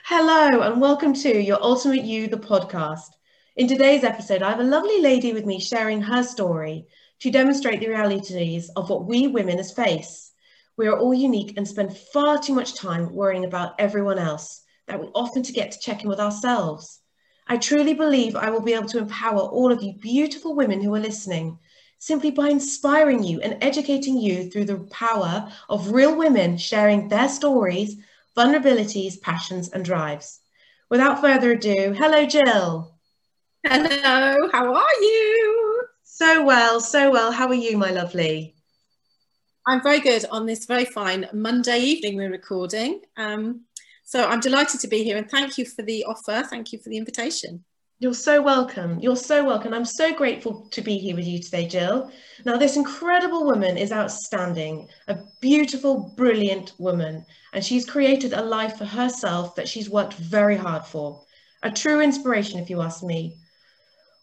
[0.00, 3.10] Hello, and welcome to Your Ultimate You, the podcast.
[3.56, 6.86] In today's episode, I have a lovely lady with me sharing her story
[7.20, 10.32] to demonstrate the realities of what we women face.
[10.76, 14.98] We are all unique and spend far too much time worrying about everyone else that
[14.98, 17.00] we often forget to check in with ourselves.
[17.46, 20.94] I truly believe I will be able to empower all of you beautiful women who
[20.94, 21.58] are listening
[21.98, 27.28] simply by inspiring you and educating you through the power of real women sharing their
[27.28, 27.96] stories
[28.36, 30.40] vulnerabilities, passions, and drives.
[30.90, 32.94] Without further ado, hello, Jill.
[33.64, 35.82] Hello, how are you?
[36.02, 37.32] So well, so well.
[37.32, 38.54] How are you, my lovely?
[39.66, 43.00] I'm very good on this very fine Monday evening we're recording.
[43.16, 43.62] Um,
[44.04, 46.42] so I'm delighted to be here and thank you for the offer.
[46.42, 47.64] Thank you for the invitation.
[48.02, 48.98] You're so welcome.
[48.98, 49.72] You're so welcome.
[49.72, 52.10] I'm so grateful to be here with you today, Jill.
[52.44, 58.76] Now, this incredible woman is outstanding, a beautiful, brilliant woman, and she's created a life
[58.76, 61.22] for herself that she's worked very hard for.
[61.62, 63.36] A true inspiration, if you ask me.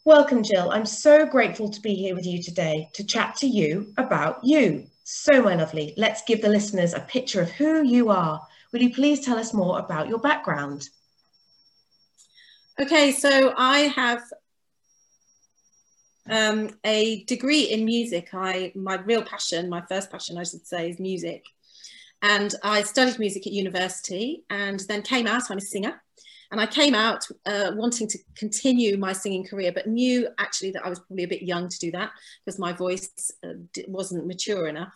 [0.03, 0.72] Welcome, Jill.
[0.72, 4.88] I'm so grateful to be here with you today to chat to you about you.
[5.05, 8.45] So, my lovely, let's give the listeners a picture of who you are.
[8.73, 10.89] Will you please tell us more about your background?
[12.81, 14.23] Okay, so I have
[16.30, 18.30] um, a degree in music.
[18.33, 21.44] I my real passion, my first passion, I should say, is music.
[22.22, 25.52] And I studied music at university, and then came out.
[25.52, 26.02] I'm a singer,
[26.52, 30.85] and I came out uh, wanting to continue my singing career, but knew actually that
[30.85, 32.11] I was probably a bit young to do that
[32.45, 33.11] because my voice
[33.44, 33.55] uh,
[33.89, 34.94] wasn't mature enough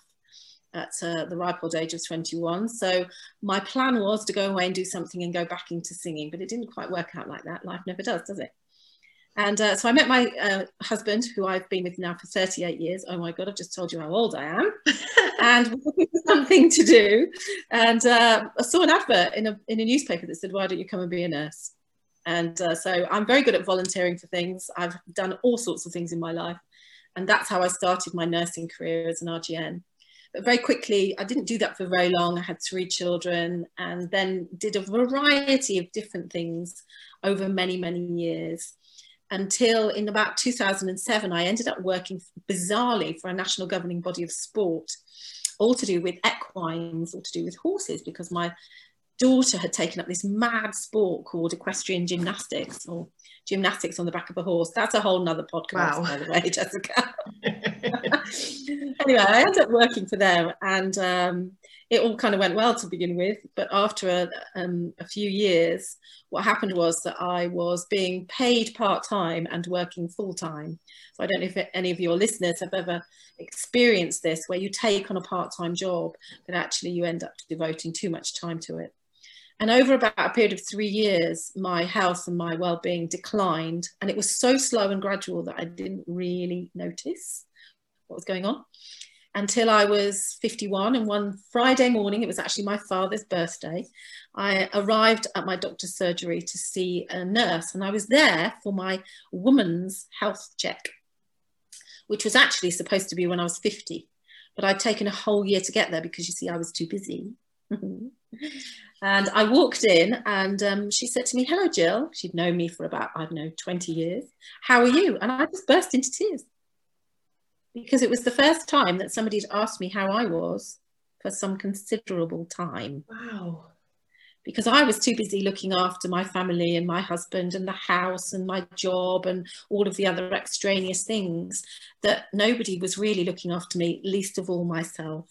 [0.74, 2.70] at uh, the ripe old age of 21.
[2.70, 3.06] So
[3.42, 6.42] my plan was to go away and do something and go back into singing, but
[6.42, 7.66] it didn't quite work out like that.
[7.66, 8.52] Life never does, does it?
[9.36, 12.80] And uh, so I met my uh, husband, who I've been with now for 38
[12.80, 13.04] years.
[13.08, 14.72] Oh my God, I've just told you how old I am.
[15.42, 17.32] and we were looking for something to do.
[17.72, 20.78] And uh, I saw an advert in a, in a newspaper that said, why don't
[20.78, 21.72] you come and be a nurse?
[22.26, 24.70] And uh, so I'm very good at volunteering for things.
[24.78, 26.58] I've done all sorts of things in my life.
[27.16, 29.82] And that's how I started my nursing career as an RGN.
[30.34, 32.38] But very quickly, I didn't do that for very long.
[32.38, 36.84] I had three children and then did a variety of different things
[37.24, 38.74] over many, many years
[39.34, 44.32] until in about 2007, I ended up working bizarrely for a national governing body of
[44.32, 44.92] sport,
[45.58, 48.54] all to do with equines, all to do with horses, because my
[49.20, 53.08] daughter had taken up this mad sport called equestrian gymnastics or
[53.48, 54.72] gymnastics on the back of a horse.
[54.76, 56.04] That's a whole nother podcast, wow.
[56.04, 57.14] by the way, Jessica.
[59.06, 61.52] anyway, I ended up working for them and um,
[61.90, 63.38] it all kind of went well to begin with.
[63.56, 64.30] But after a,
[64.60, 65.98] um, a few years,
[66.30, 70.80] what happened was that I was being paid part time and working full time.
[71.14, 73.04] So I don't know if any of your listeners have ever
[73.40, 76.14] experienced this, where you take on a part time job,
[76.46, 78.94] but actually you end up devoting too much time to it.
[79.60, 84.10] And over about a period of three years, my health and my well-being declined, and
[84.10, 87.46] it was so slow and gradual that I didn't really notice
[88.08, 88.64] what was going on
[89.36, 90.96] until I was 51.
[90.96, 93.86] And one Friday morning, it was actually my father's birthday,
[94.36, 98.74] I arrived at my doctor's surgery to see a nurse, and I was there for
[98.74, 100.90] my woman's health check,
[102.08, 104.08] which was actually supposed to be when I was 50.
[104.56, 106.88] But I'd taken a whole year to get there because you see, I was too
[106.88, 107.34] busy.
[109.04, 112.10] and I walked in and um, she said to me, Hello, Jill.
[112.14, 114.24] She'd known me for about, I don't know, 20 years.
[114.62, 115.18] How are you?
[115.22, 116.46] And I just burst into tears
[117.74, 120.80] because it was the first time that somebody had asked me how I was
[121.22, 123.04] for some considerable time.
[123.10, 123.66] Wow.
[124.46, 128.32] Because I was too busy looking after my family and my husband and the house
[128.32, 131.62] and my job and all of the other extraneous things
[132.04, 135.28] that nobody was really looking after me, least of all myself.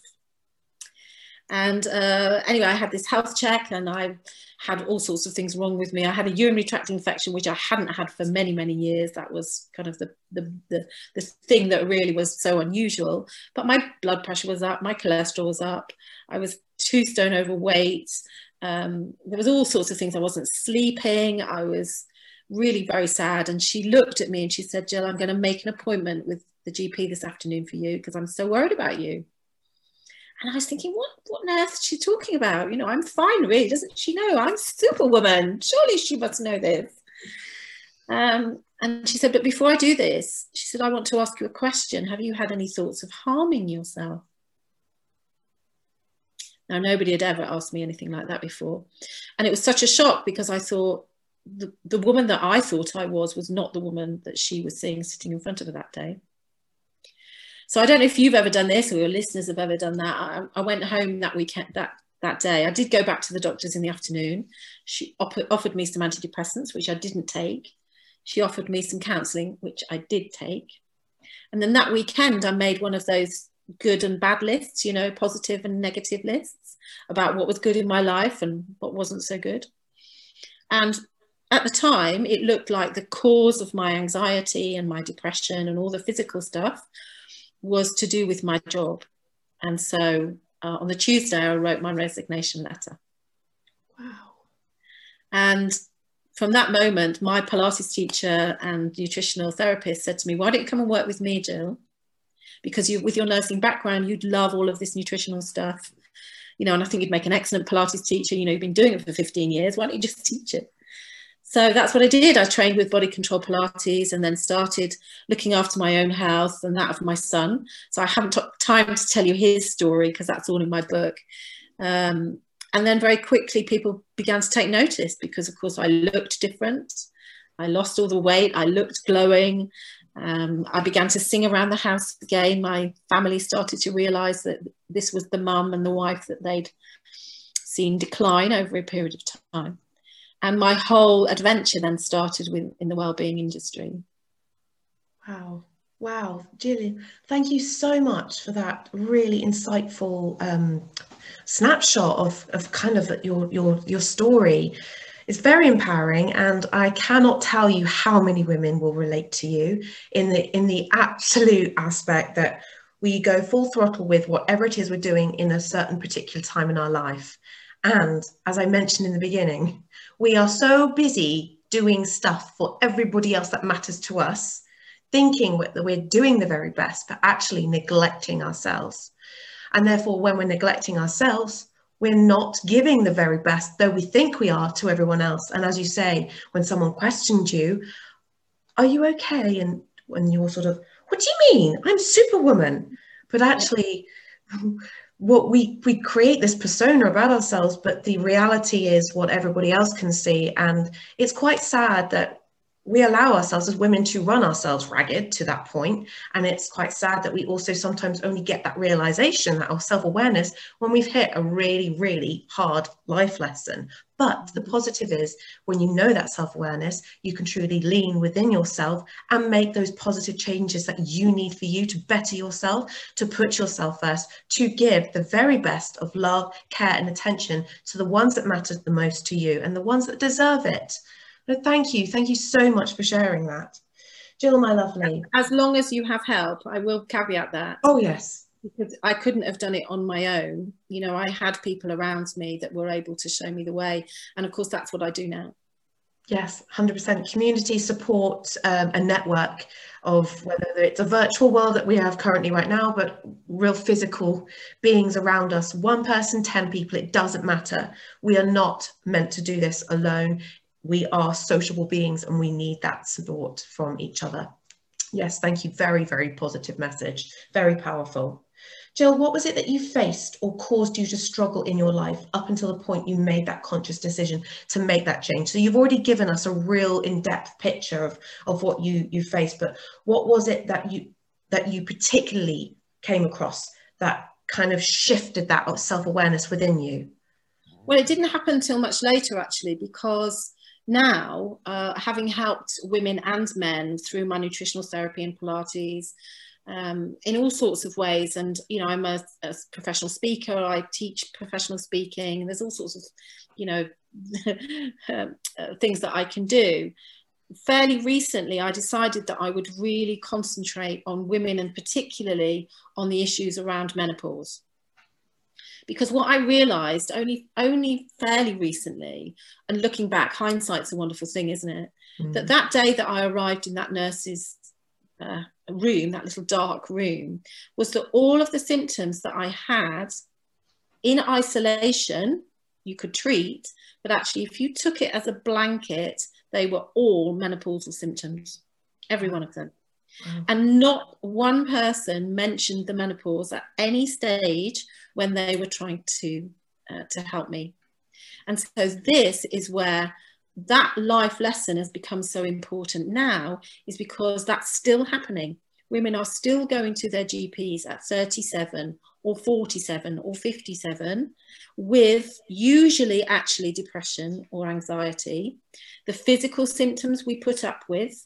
[1.49, 4.17] And uh, anyway, I had this health check and I
[4.57, 6.05] had all sorts of things wrong with me.
[6.05, 9.11] I had a urinary tract infection, which I hadn't had for many, many years.
[9.11, 13.27] That was kind of the, the, the, the thing that really was so unusual.
[13.55, 15.91] But my blood pressure was up, my cholesterol was up.
[16.29, 18.09] I was two stone overweight.
[18.61, 20.15] Um, there was all sorts of things.
[20.15, 21.41] I wasn't sleeping.
[21.41, 22.05] I was
[22.49, 23.49] really very sad.
[23.49, 26.25] And she looked at me and she said, Jill, I'm going to make an appointment
[26.25, 29.25] with the GP this afternoon for you because I'm so worried about you.
[30.43, 32.69] And I was thinking, what, what on earth is she talking about?
[32.69, 33.69] You know, I'm fine, really.
[33.69, 34.37] Doesn't she know?
[34.37, 35.61] I'm Superwoman.
[35.61, 36.91] Surely she must know this.
[38.09, 41.39] Um, and she said, but before I do this, she said, I want to ask
[41.39, 42.07] you a question.
[42.07, 44.23] Have you had any thoughts of harming yourself?
[46.67, 48.83] Now, nobody had ever asked me anything like that before.
[49.39, 51.07] And it was such a shock because I thought
[51.45, 54.77] the, the woman that I thought I was was not the woman that she was
[54.77, 56.19] seeing sitting in front of her that day.
[57.73, 59.97] So I don't know if you've ever done this or your listeners have ever done
[59.97, 60.15] that.
[60.15, 62.67] I, I went home that weekend, that that day.
[62.67, 64.49] I did go back to the doctors in the afternoon.
[64.85, 67.69] She op- offered me some antidepressants, which I didn't take.
[68.25, 70.69] She offered me some counselling, which I did take.
[71.51, 73.49] And then that weekend, I made one of those
[73.79, 76.77] good and bad lists, you know, positive and negative lists
[77.09, 79.65] about what was good in my life and what wasn't so good.
[80.69, 80.99] And
[81.49, 85.79] at the time, it looked like the cause of my anxiety and my depression and
[85.79, 86.87] all the physical stuff
[87.63, 89.05] was to do with my job.
[89.63, 92.99] And so uh, on the Tuesday, I wrote my resignation letter.
[93.97, 94.05] Wow.
[95.31, 95.71] And
[96.35, 100.67] from that moment, my Pilates teacher and nutritional therapist said to me, Why don't you
[100.67, 101.79] come and work with me, Jill?
[102.61, 105.91] Because you, with your nursing background, you'd love all of this nutritional stuff.
[106.57, 108.35] You know, and I think you'd make an excellent Pilates teacher.
[108.35, 109.77] You know, you've been doing it for 15 years.
[109.77, 110.71] Why don't you just teach it?
[111.53, 112.35] So that's what I did.
[112.35, 114.95] I trained with body control Pilates and then started
[115.29, 117.67] looking after my own health and that of my son.
[117.91, 120.81] So I haven't got time to tell you his story because that's all in my
[120.81, 121.15] book.
[121.79, 122.39] Um,
[122.73, 126.91] and then very quickly people began to take notice because of course I looked different.
[127.59, 128.53] I lost all the weight.
[128.55, 129.69] I looked glowing.
[130.15, 132.61] Um, I began to sing around the house again.
[132.61, 134.57] My family started to realize that
[134.89, 136.71] this was the mum and the wife that they'd
[137.53, 139.21] seen decline over a period of
[139.53, 139.77] time
[140.43, 144.03] and my whole adventure then started with in the well-being industry.
[145.27, 145.63] Wow.
[145.99, 146.45] Wow.
[146.57, 150.83] Gillian thank you so much for that really insightful um,
[151.45, 154.77] snapshot of, of kind of your your your story.
[155.25, 159.81] It's very empowering and i cannot tell you how many women will relate to you
[160.11, 162.61] in the in the absolute aspect that
[162.99, 166.69] we go full throttle with whatever it is we're doing in a certain particular time
[166.69, 167.37] in our life
[167.83, 169.83] and as I mentioned in the beginning,
[170.19, 174.61] we are so busy doing stuff for everybody else that matters to us,
[175.11, 179.11] thinking that we're doing the very best, but actually neglecting ourselves.
[179.73, 181.67] And therefore, when we're neglecting ourselves,
[181.99, 185.51] we're not giving the very best, though we think we are, to everyone else.
[185.51, 187.83] And as you say, when someone questioned you,
[188.77, 189.59] are you okay?
[189.59, 191.77] And when you're sort of, what do you mean?
[191.85, 192.97] I'm superwoman.
[193.29, 194.07] But actually,
[195.17, 199.93] what we we create this persona about ourselves but the reality is what everybody else
[199.93, 200.51] can see.
[200.57, 202.41] And it's quite sad that
[202.85, 206.09] we allow ourselves as women to run ourselves ragged to that point.
[206.33, 210.53] And it's quite sad that we also sometimes only get that realization that our self-awareness
[210.79, 213.89] when we've hit a really really hard life lesson
[214.23, 215.35] but the positive is
[215.65, 219.91] when you know that self awareness, you can truly lean within yourself and make those
[219.91, 224.69] positive changes that you need for you to better yourself, to put yourself first, to
[224.69, 228.91] give the very best of love, care, and attention to the ones that matter the
[228.91, 230.93] most to you and the ones that deserve it.
[231.49, 232.07] So thank you.
[232.07, 233.77] Thank you so much for sharing that.
[234.39, 235.21] Jill, my lovely.
[235.35, 237.79] As long as you have help, I will caveat that.
[237.83, 240.73] Oh, yes because I couldn't have done it on my own.
[240.87, 244.05] You know, I had people around me that were able to show me the way.
[244.37, 245.53] And of course, that's what I do now.
[246.29, 249.65] Yes, 100% community support, um, a network
[250.03, 254.47] of whether it's a virtual world that we have currently right now, but real physical
[254.81, 255.75] beings around us.
[255.75, 257.93] One person, 10 people, it doesn't matter.
[258.21, 260.41] We are not meant to do this alone.
[260.83, 264.47] We are sociable beings and we need that support from each other.
[265.11, 265.71] Yes, thank you.
[265.71, 267.33] Very, very positive message.
[267.53, 268.45] Very powerful.
[268.95, 272.25] Jill, what was it that you faced or caused you to struggle in your life
[272.33, 275.49] up until the point you made that conscious decision to make that change?
[275.49, 279.59] So you've already given us a real in-depth picture of, of what you you faced,
[279.59, 281.11] but what was it that you
[281.49, 283.69] that you particularly came across
[283.99, 287.09] that kind of shifted that self-awareness within you?
[287.85, 290.53] Well, it didn't happen until much later actually, because
[290.85, 296.13] now, uh, having helped women and men through my nutritional therapy and Pilates,
[296.67, 298.35] um, in all sorts of ways.
[298.35, 302.95] And, you know, I'm a, a, professional speaker, I teach professional speaking, there's all sorts
[302.95, 303.03] of,
[303.57, 303.89] you know,
[305.09, 306.91] um, uh, things that I can do.
[307.65, 313.21] Fairly recently, I decided that I would really concentrate on women and particularly on the
[313.21, 314.61] issues around menopause.
[315.85, 319.35] Because what I realized only, only fairly recently,
[319.67, 321.91] and looking back, hindsight's a wonderful thing, isn't it?
[322.21, 322.33] Mm.
[322.33, 324.55] That that day that I arrived in that nurse's
[325.19, 327.41] uh, room, that little dark room,
[327.77, 330.13] was that all of the symptoms that I had
[331.03, 332.43] in isolation,
[332.83, 337.37] you could treat, but actually, if you took it as a blanket, they were all
[337.37, 338.61] menopausal symptoms,
[339.09, 339.71] every one of them.
[340.25, 340.45] Wow.
[340.47, 346.49] And not one person mentioned the menopause at any stage when they were trying to
[346.89, 347.73] uh, to help me.
[348.45, 350.13] And so this is where
[350.55, 355.57] that life lesson has become so important now is because that's still happening.
[355.89, 361.33] women are still going to their GPs at 37 or 47 or 57
[361.77, 365.57] with usually actually depression or anxiety.
[366.07, 368.25] The physical symptoms we put up with,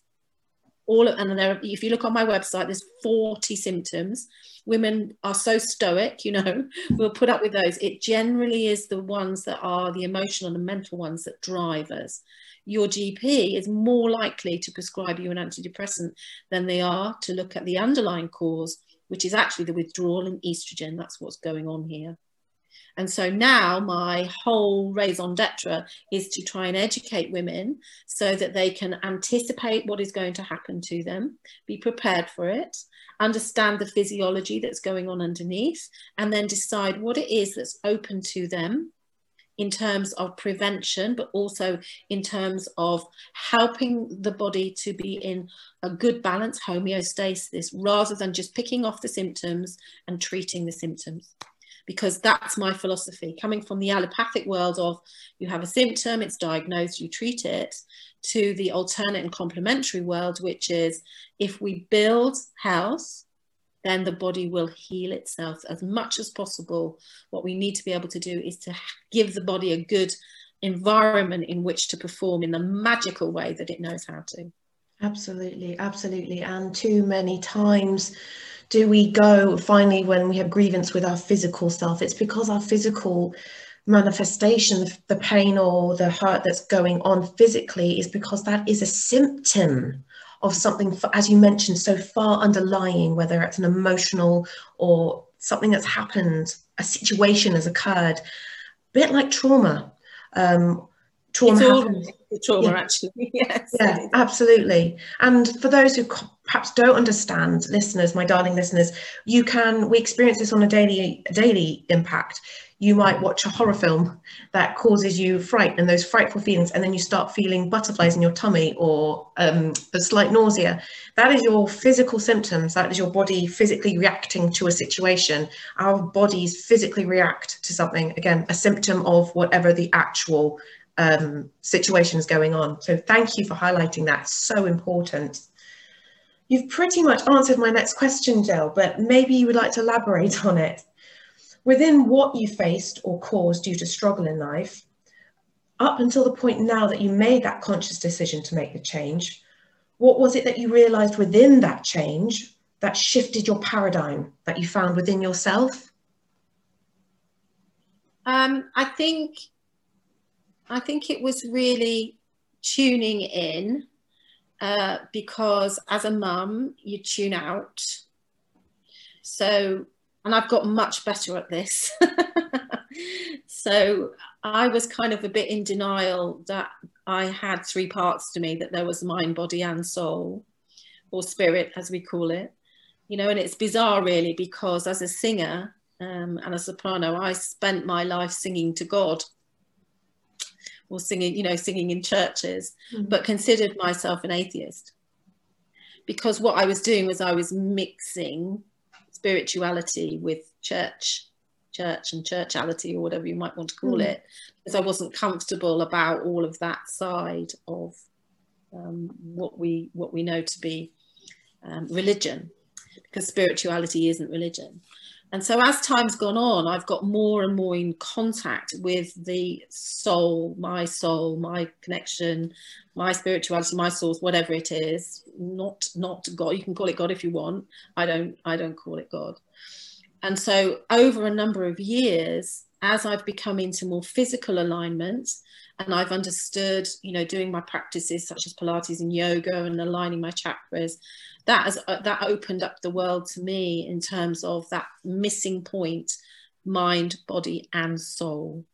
[0.87, 4.27] all of, and there, if you look on my website, there's 40 symptoms.
[4.65, 7.77] Women are so stoic, you know, we'll put up with those.
[7.77, 12.21] It generally is the ones that are the emotional and mental ones that drive us.
[12.65, 16.11] Your GP is more likely to prescribe you an antidepressant
[16.51, 20.39] than they are to look at the underlying cause which is actually the withdrawal in
[20.41, 20.97] estrogen.
[20.97, 22.17] That's what's going on here.
[22.97, 28.53] And so now my whole raison d'etre is to try and educate women so that
[28.53, 32.75] they can anticipate what is going to happen to them, be prepared for it,
[33.19, 38.21] understand the physiology that's going on underneath, and then decide what it is that's open
[38.21, 38.91] to them
[39.57, 41.79] in terms of prevention, but also
[42.09, 45.49] in terms of helping the body to be in
[45.81, 51.33] a good balance, homeostasis, rather than just picking off the symptoms and treating the symptoms.
[51.87, 54.99] Because that's my philosophy, coming from the allopathic world of
[55.39, 57.73] you have a symptom, it's diagnosed, you treat it,
[58.23, 61.01] to the alternate and complementary world, which is
[61.39, 63.23] if we build health,
[63.83, 66.99] then the body will heal itself as much as possible.
[67.29, 68.75] What we need to be able to do is to
[69.11, 70.13] give the body a good
[70.61, 74.51] environment in which to perform in the magical way that it knows how to.
[75.01, 76.41] Absolutely, absolutely.
[76.41, 78.15] And too many times
[78.69, 82.61] do we go finally when we have grievance with our physical self, it's because our
[82.61, 83.33] physical
[83.85, 88.85] manifestation, the pain or the hurt that's going on physically, is because that is a
[88.85, 90.03] symptom
[90.41, 94.45] of something, as you mentioned, so far underlying, whether it's an emotional
[94.77, 98.23] or something that's happened, a situation has occurred, a
[98.91, 99.93] bit like trauma.
[100.33, 100.87] Um,
[101.33, 102.09] trauma happens.
[102.43, 102.79] Trauma, yeah.
[102.79, 103.11] actually.
[103.33, 103.75] yes.
[103.79, 104.97] Yeah, absolutely.
[105.19, 106.05] And for those who
[106.45, 108.91] perhaps don't understand, listeners, my darling listeners,
[109.25, 109.89] you can.
[109.89, 112.41] We experience this on a daily, daily impact
[112.79, 114.19] you might watch a horror film
[114.53, 118.21] that causes you fright and those frightful feelings, and then you start feeling butterflies in
[118.21, 120.81] your tummy or um, a slight nausea.
[121.15, 122.75] That is your physical symptoms.
[122.75, 125.49] That is your body physically reacting to a situation.
[125.77, 130.59] Our bodies physically react to something, again, a symptom of whatever the actual
[130.97, 132.81] um, situation is going on.
[132.81, 134.27] So thank you for highlighting that.
[134.27, 135.41] So important.
[136.47, 140.45] You've pretty much answered my next question, Jill, but maybe you would like to elaborate
[140.45, 140.83] on it
[141.67, 144.83] within what you faced or caused due to struggle in life,
[145.81, 149.43] up until the point now that you made that conscious decision to make the change,
[149.97, 154.65] what was it that you realized within that change that shifted your paradigm that you
[154.65, 155.91] found within yourself?
[158.25, 159.35] Um, I think
[160.69, 162.17] I think it was really
[162.61, 163.87] tuning in
[164.59, 167.83] uh, because as a mum, you tune out.
[169.21, 169.85] So
[170.27, 171.89] and I've got much better at this.
[173.47, 174.11] so
[174.43, 176.69] I was kind of a bit in denial that
[177.07, 180.43] I had three parts to me that there was mind, body, and soul,
[181.11, 182.53] or spirit, as we call it.
[183.07, 187.31] You know, and it's bizarre really because as a singer um, and a soprano, I
[187.31, 189.23] spent my life singing to God
[190.89, 193.09] or singing, you know, singing in churches, mm.
[193.09, 194.93] but considered myself an atheist
[196.07, 198.63] because what I was doing was I was mixing
[199.11, 201.25] spirituality with church
[201.71, 204.05] church and churchality or whatever you might want to call mm.
[204.05, 204.25] it
[204.63, 207.95] because I wasn't comfortable about all of that side of
[208.73, 210.91] um, what we what we know to be
[211.63, 212.49] um, religion
[213.03, 214.81] because spirituality isn't religion
[215.31, 219.63] and so as time's gone on i've got more and more in contact with the
[219.69, 222.51] soul my soul my connection
[222.97, 225.23] my spirituality my source whatever it is.
[225.37, 226.57] Not not god.
[226.57, 227.65] You can call it god if you want.
[227.95, 229.39] I don't i don't call it god.
[230.23, 235.29] And so over a number of years as i've become into more physical alignment
[235.79, 240.19] and I've understood, you know, doing my practices such as Pilates and yoga and aligning
[240.19, 240.93] my chakras,
[241.47, 245.63] that has uh, that opened up the world to me in terms of that missing
[245.63, 246.11] point,
[246.65, 248.65] mind, body, and soul.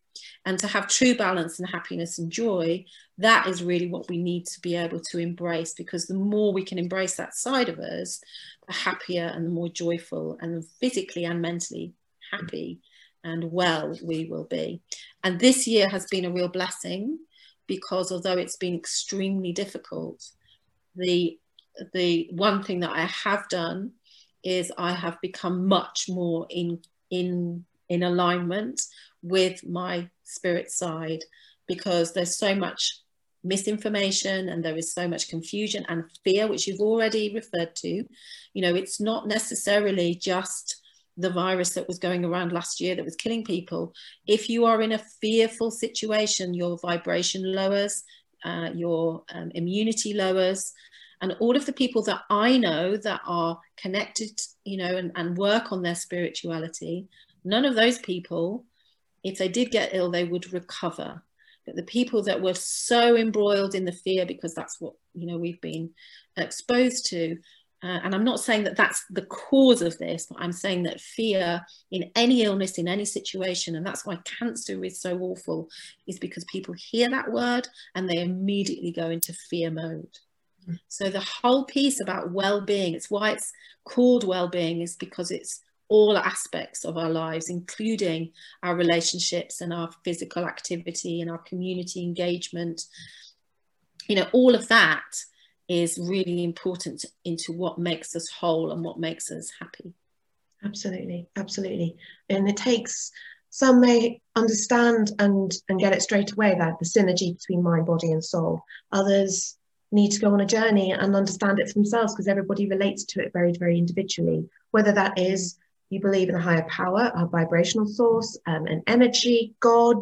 [0.46, 2.86] And to have true balance and happiness and joy,
[3.18, 6.64] that is really what we need to be able to embrace because the more we
[6.64, 8.22] can embrace that side of us,
[8.68, 11.94] the happier and the more joyful and physically and mentally
[12.32, 12.80] happy
[13.24, 14.82] and well we will be.
[15.24, 17.20] And this year has been a real blessing
[17.68, 20.30] because although it's been extremely difficult,
[20.96, 21.38] the
[21.94, 23.92] the one thing that I have done
[24.44, 28.82] is I have become much more in in in alignment
[29.22, 31.24] with my spirit side
[31.68, 33.00] because there's so much
[33.44, 38.04] misinformation and there is so much confusion and fear, which you've already referred to.
[38.54, 40.82] You know, it's not necessarily just
[41.18, 43.94] the virus that was going around last year that was killing people.
[44.28, 48.04] If you are in a fearful situation, your vibration lowers,
[48.44, 50.74] uh, your um, immunity lowers.
[51.24, 55.38] And all of the people that I know that are connected, you know, and, and
[55.38, 57.08] work on their spirituality,
[57.46, 58.66] none of those people,
[59.24, 61.24] if they did get ill, they would recover.
[61.66, 65.38] But the people that were so embroiled in the fear, because that's what, you know,
[65.38, 65.92] we've been
[66.36, 67.38] exposed to,
[67.82, 71.00] uh, and I'm not saying that that's the cause of this, but I'm saying that
[71.00, 75.70] fear in any illness, in any situation, and that's why cancer is so awful,
[76.06, 80.18] is because people hear that word and they immediately go into fear mode.
[80.88, 83.52] So the whole piece about well-being, it's why it's
[83.84, 88.32] called well-being, is because it's all aspects of our lives, including
[88.64, 92.86] our relationships and our physical activity and our community engagement.
[94.08, 95.04] You know, all of that
[95.68, 99.94] is really important into what makes us whole and what makes us happy.
[100.64, 101.96] Absolutely, absolutely.
[102.30, 103.12] And it takes
[103.50, 108.12] some may understand and and get it straight away that the synergy between mind, body,
[108.12, 108.64] and soul.
[108.92, 109.58] Others
[109.94, 113.22] need to go on a journey and understand it for themselves because everybody relates to
[113.22, 114.50] it very, very individually.
[114.72, 115.58] Whether that is
[115.90, 119.98] you believe in a higher power, a vibrational source, um, an energy, God,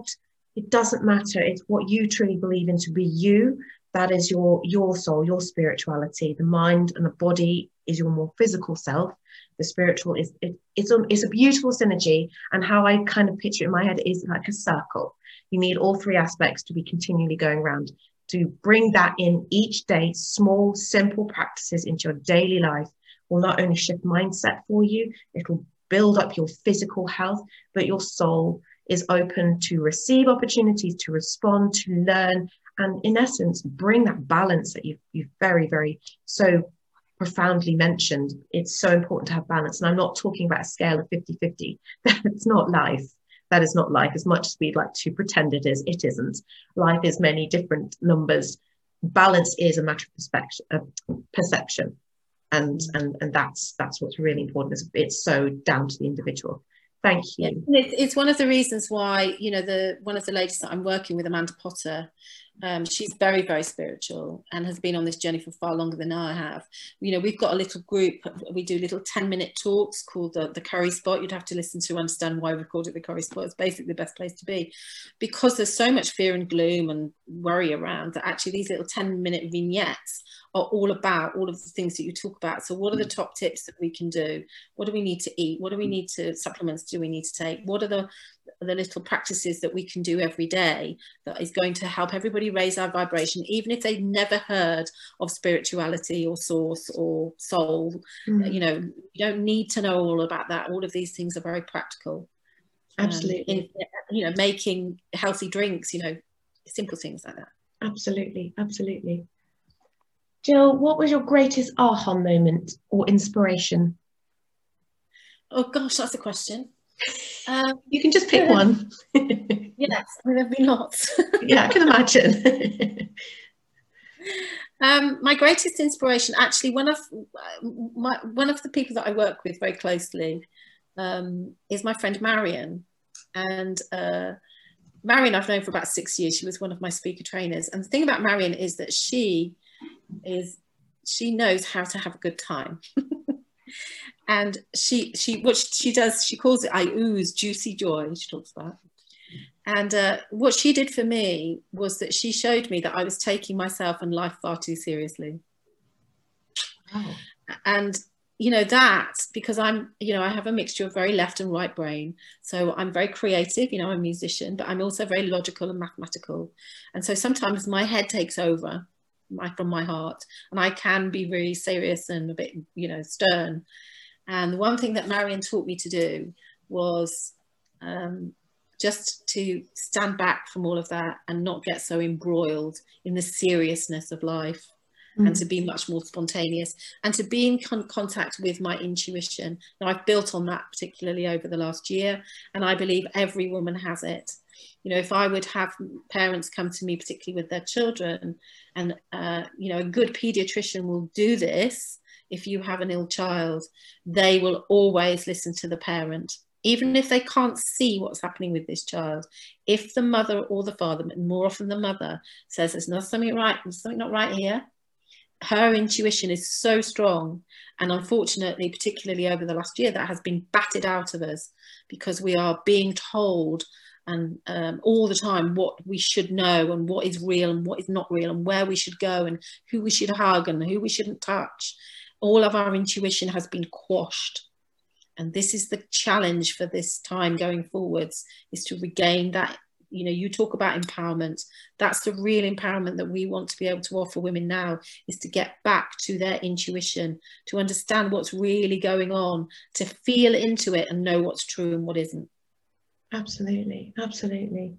[0.56, 1.42] it doesn't matter.
[1.42, 3.60] It's what you truly believe in to be you.
[3.94, 6.34] That is your your soul your spirituality.
[6.38, 9.14] The mind and the body is your more physical self.
[9.58, 12.30] The spiritual is it, it's a, it's a beautiful synergy.
[12.54, 15.16] And how i kind of picture it in my head is like a circle.
[15.50, 17.92] You need all three aspects to be continually going around
[18.32, 22.90] to bring that in each day small simple practices into your daily life
[23.30, 27.42] will not only shift mindset for you it'll build up your physical health
[27.74, 33.62] but your soul is open to receive opportunities to respond to learn and in essence
[33.62, 36.72] bring that balance that you've, you've very very so
[37.18, 38.32] profoundly mentioned.
[38.50, 41.38] It's so important to have balance and i'm not talking about a scale of 50
[41.40, 43.06] 50 that's not life
[43.52, 46.38] that is not life as much as we'd like to pretend it is it isn't.
[46.76, 48.58] Life is many different numbers.
[49.04, 51.98] Balance is a matter of perspective, uh, perception.
[52.52, 54.74] And and and that's that's what's really important.
[54.74, 56.64] It's, it's so down to the individual.
[57.04, 57.64] Thank you.
[57.68, 60.84] It's one of the reasons why you know the one of the ladies that i'm
[60.84, 62.12] working with amanda potter
[62.64, 66.12] um, she's very, very spiritual and has been on this journey for far longer than
[66.12, 66.66] I have.
[67.00, 68.16] You know, we've got a little group,
[68.54, 71.22] we do little 10 minute talks called the, the Curry Spot.
[71.22, 73.46] You'd have to listen to understand why we called it the Curry Spot.
[73.46, 74.74] It's basically the best place to be
[75.20, 79.22] because there's so much fear and gloom and worry around that actually these little 10
[79.22, 82.64] minute vignettes are all about all of the things that you talk about.
[82.64, 83.16] So what are the mm.
[83.16, 84.44] top tips that we can do?
[84.76, 85.62] What do we need to eat?
[85.62, 85.92] What do we mm.
[85.92, 87.62] need to, supplements do we need to take?
[87.64, 88.10] What are the,
[88.60, 92.51] the little practices that we can do every day that is going to help everybody
[92.52, 98.02] raise our vibration, even if they've never heard of spirituality or source or soul.
[98.28, 98.54] Mm.
[98.54, 98.84] You know,
[99.14, 100.70] you don't need to know all about that.
[100.70, 102.30] All of these things are very practical.
[102.98, 103.46] Um, Absolutely.
[103.48, 106.18] Um, in, you know, making healthy drinks, you know,
[106.68, 107.50] simple things like that.
[107.82, 108.54] Absolutely.
[108.58, 109.26] Absolutely.
[110.44, 113.98] Jill, what was your greatest aha moment or inspiration?
[115.52, 116.70] Oh gosh, that's a question.
[117.48, 118.90] Um, you can just pick one.
[119.90, 121.20] yes, there've been lots.
[121.42, 123.10] yeah, I can imagine.
[124.82, 126.98] um, my greatest inspiration, actually, one of
[127.96, 130.48] my one of the people that I work with very closely
[130.98, 132.86] um, is my friend Marion,
[133.34, 134.34] and uh,
[135.04, 136.38] Marion I've known for about six years.
[136.38, 139.54] She was one of my speaker trainers, and the thing about Marion is that she
[140.24, 140.58] is
[141.06, 142.80] she knows how to have a good time.
[144.28, 148.52] and she she what she does she calls it I ooze juicy joy she talks
[148.56, 148.78] about
[149.66, 153.18] and uh, what she did for me was that she showed me that I was
[153.18, 155.40] taking myself and life far too seriously.
[156.94, 157.16] Oh.
[157.66, 157.98] and
[158.38, 161.52] you know that because I'm you know I have a mixture of very left and
[161.52, 162.16] right brain.
[162.42, 165.80] So I'm very creative you know I'm a musician but I'm also very logical and
[165.80, 166.52] mathematical.
[166.94, 168.88] And so sometimes my head takes over
[169.30, 173.04] my, from my heart and I can be really serious and a bit you know
[173.04, 173.66] stern.
[174.28, 176.34] And the one thing that Marion taught me to do
[176.68, 177.34] was
[177.82, 178.34] um,
[178.82, 183.22] just to stand back from all of that and not get so embroiled in the
[183.22, 184.66] seriousness of life
[185.18, 185.28] mm.
[185.28, 189.58] and to be much more spontaneous and to be in con contact with my intuition.
[189.80, 193.76] Now I've built on that particularly over the last year and I believe every woman
[193.76, 194.32] has it
[194.84, 195.74] you know if i would have
[196.10, 198.36] parents come to me particularly with their children
[198.76, 203.08] and uh, you know a good pediatrician will do this if you have an ill
[203.08, 203.64] child
[204.06, 208.68] they will always listen to the parent even if they can't see what's happening with
[208.68, 209.26] this child,
[209.66, 213.58] if the mother or the father, more often the mother, says there's not something right,
[213.64, 214.64] there's something not right here,
[215.44, 217.44] her intuition is so strong.
[217.80, 221.52] And unfortunately, particularly over the last year, that has been batted out of us
[221.88, 223.64] because we are being told
[224.08, 227.80] and um, all the time what we should know and what is real and what
[227.80, 230.80] is not real and where we should go and who we should hug and who
[230.80, 231.76] we shouldn't touch.
[232.20, 234.48] All of our intuition has been quashed.
[235.18, 239.58] And this is the challenge for this time going forwards is to regain that
[239.94, 241.44] you know you talk about empowerment
[241.78, 245.18] that's the real empowerment that we want to be able to offer women now is
[245.18, 250.74] to get back to their intuition to understand what's really going on to feel into
[250.74, 252.30] it and know what's true and what isn't
[253.14, 254.78] Absolutely, absolutely.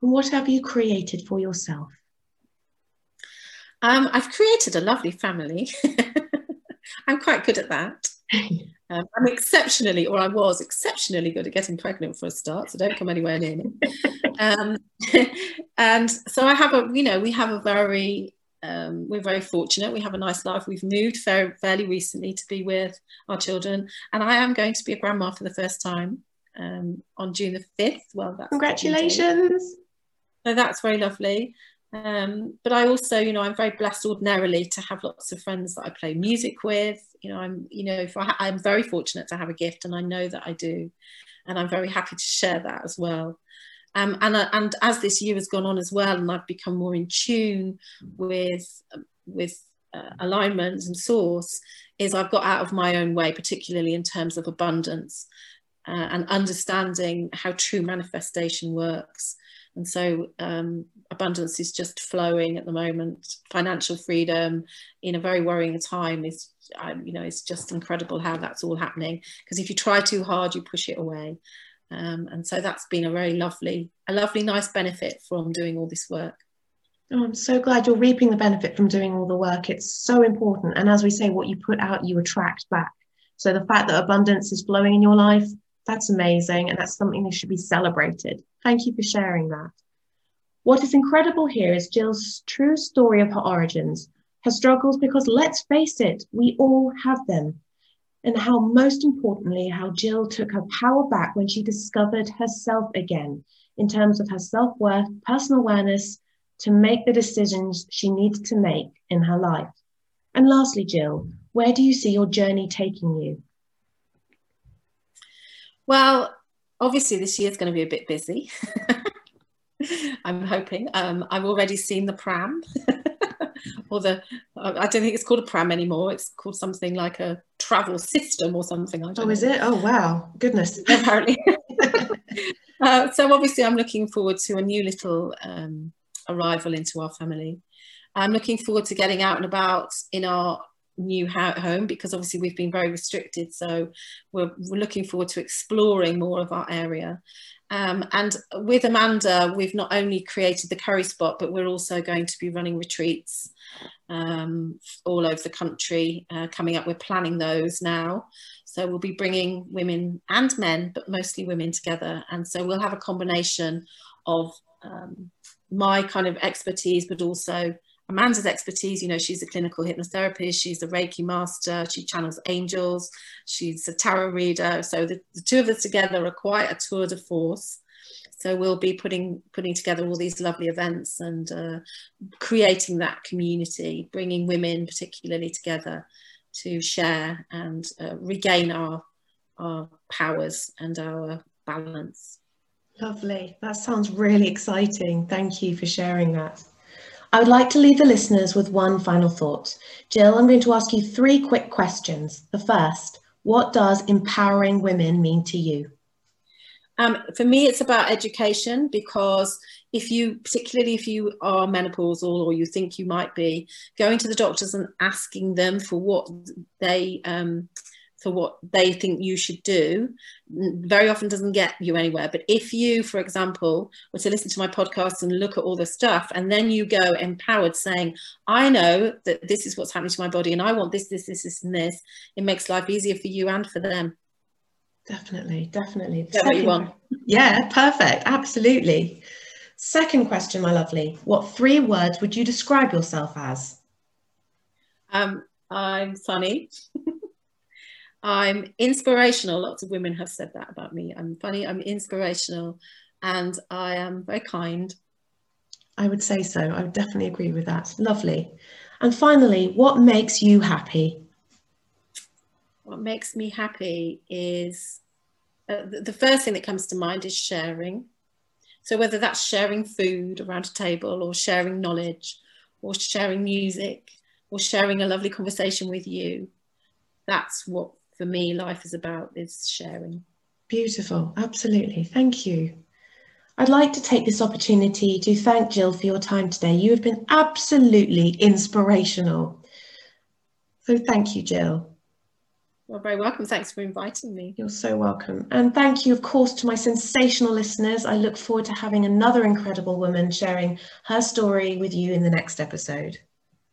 [0.00, 1.88] And what have you created for yourself?
[3.80, 5.68] Um, I've created a lovely family.
[7.08, 8.08] I'm quite good at that.
[8.92, 12.76] Um, I'm exceptionally, or I was exceptionally good at getting pregnant for a start, so
[12.76, 13.70] don't come anywhere near me.
[14.38, 14.76] Um,
[15.78, 19.94] and so I have a, you know, we have a very, um, we're very fortunate.
[19.94, 20.66] We have a nice life.
[20.66, 23.00] We've moved fairly, fairly recently to be with
[23.30, 26.18] our children, and I am going to be a grandma for the first time
[26.58, 28.02] um, on June the 5th.
[28.12, 29.74] Well, that's congratulations.
[30.44, 31.54] So that's very lovely.
[31.92, 35.74] Um, but I also, you know, I'm very blessed ordinarily to have lots of friends
[35.74, 37.00] that I play music with.
[37.20, 40.00] You know, I'm, you know, I, I'm very fortunate to have a gift, and I
[40.00, 40.90] know that I do,
[41.46, 43.38] and I'm very happy to share that as well.
[43.94, 46.76] Um, and uh, and as this year has gone on as well, and I've become
[46.76, 47.78] more in tune
[48.16, 48.82] with
[49.26, 51.60] with uh, alignment and source,
[51.98, 55.26] is I've got out of my own way, particularly in terms of abundance
[55.86, 59.36] uh, and understanding how true manifestation works.
[59.76, 63.36] And so um, abundance is just flowing at the moment.
[63.50, 64.64] Financial freedom
[65.02, 66.48] in a very worrying time is,
[66.80, 69.22] um, you know, it's just incredible how that's all happening.
[69.44, 71.36] Because if you try too hard, you push it away.
[71.90, 75.86] Um, and so that's been a very lovely, a lovely, nice benefit from doing all
[75.86, 76.34] this work.
[77.12, 79.68] Oh, I'm so glad you're reaping the benefit from doing all the work.
[79.68, 80.78] It's so important.
[80.78, 82.90] And as we say, what you put out, you attract back.
[83.36, 85.46] So the fact that abundance is flowing in your life,
[85.86, 86.70] that's amazing.
[86.70, 88.42] And that's something that should be celebrated.
[88.62, 89.72] Thank you for sharing that.
[90.64, 94.08] What is incredible here is Jill's true story of her origins,
[94.44, 97.60] her struggles, because let's face it, we all have them.
[98.24, 103.44] And how, most importantly, how Jill took her power back when she discovered herself again
[103.76, 106.20] in terms of her self worth, personal awareness
[106.60, 109.68] to make the decisions she needed to make in her life.
[110.34, 113.42] And lastly, Jill, where do you see your journey taking you?
[115.88, 116.32] Well,
[116.80, 118.52] obviously this year is going to be a bit busy.
[120.24, 120.88] I'm hoping.
[120.94, 122.62] Um, I've already seen the pram,
[123.90, 124.22] or the
[124.56, 126.12] I don't think it's called a pram anymore.
[126.12, 129.04] It's called something like a travel system or something.
[129.04, 129.30] oh, know.
[129.30, 129.58] is it?
[129.60, 130.30] Oh, wow!
[130.38, 130.78] Goodness.
[130.88, 131.38] Apparently.
[132.80, 135.92] uh, so obviously, I'm looking forward to a new little um,
[136.28, 137.60] arrival into our family.
[138.14, 140.60] I'm looking forward to getting out and about in our
[140.98, 143.88] new home because obviously we've been very restricted so
[144.32, 147.20] we're, we're looking forward to exploring more of our area
[147.72, 152.26] um, and with Amanda we've not only created the curry spot but we're also going
[152.26, 153.50] to be running retreats
[154.12, 156.86] um, all over the country uh, coming up.
[156.86, 158.26] We're planning those now.
[158.66, 162.24] So we'll be bringing women and men but mostly women together.
[162.30, 163.86] And so we'll have a combination
[164.26, 165.30] of um,
[165.70, 167.74] my kind of expertise but also
[168.12, 173.10] Amanda's expertise, you know, she's a clinical hypnotherapist, she's a Reiki master, she channels angels,
[173.46, 174.82] she's a tarot reader.
[174.82, 177.80] So the, the two of us together are quite a tour de force.
[178.38, 181.78] So we'll be putting putting together all these lovely events and uh,
[182.40, 186.06] creating that community, bringing women particularly together
[186.54, 189.02] to share and uh, regain our
[189.58, 192.38] our powers and our balance.
[193.00, 193.56] Lovely.
[193.62, 195.26] That sounds really exciting.
[195.26, 196.62] Thank you for sharing that.
[197.32, 199.78] I would like to leave the listeners with one final thought.
[200.10, 202.42] Jill, I'm going to ask you three quick questions.
[202.50, 205.90] The first, what does empowering women mean to you?
[206.98, 209.58] Um, for me, it's about education because
[209.94, 213.66] if you, particularly if you are menopausal or you think you might be,
[213.96, 216.28] going to the doctors and asking them for what
[216.80, 217.68] they um,
[218.22, 220.08] for what they think you should do
[220.54, 222.28] very often doesn't get you anywhere.
[222.30, 225.76] But if you for example were to listen to my podcast and look at all
[225.76, 230.10] the stuff and then you go empowered saying i know that this is what's happening
[230.10, 232.02] to my body and i want this this this this and this
[232.36, 234.16] it makes life easier for you and for them.
[235.06, 236.28] Definitely definitely.
[236.30, 236.94] What you want.
[237.26, 238.22] Yeah perfect.
[238.26, 239.22] Absolutely.
[239.76, 241.18] Second question my lovely.
[241.24, 243.78] What three words would you describe yourself as?
[245.12, 246.68] Um, i'm funny
[248.22, 249.60] I'm inspirational.
[249.60, 251.12] Lots of women have said that about me.
[251.16, 252.78] I'm funny, I'm inspirational,
[253.22, 254.94] and I am very kind.
[255.98, 256.60] I would say so.
[256.60, 257.94] I would definitely agree with that.
[257.98, 258.52] Lovely.
[259.00, 261.18] And finally, what makes you happy?
[262.84, 265.00] What makes me happy is
[265.68, 268.06] uh, the first thing that comes to mind is sharing.
[268.82, 272.38] So whether that's sharing food around a table or sharing knowledge
[272.80, 274.10] or sharing music
[274.50, 276.48] or sharing a lovely conversation with you,
[277.26, 280.24] that's what for me life is about is sharing.
[280.68, 282.04] Beautiful, absolutely.
[282.04, 282.74] Thank you.
[283.58, 286.74] I'd like to take this opportunity to thank Jill for your time today.
[286.74, 289.62] You have been absolutely inspirational.
[290.80, 291.92] So thank you, Jill.
[292.88, 293.46] You're very welcome.
[293.46, 294.54] Thanks for inviting me.
[294.56, 295.46] You're so welcome.
[295.50, 298.04] And thank you, of course, to my sensational listeners.
[298.04, 302.30] I look forward to having another incredible woman sharing her story with you in the
[302.30, 303.18] next episode.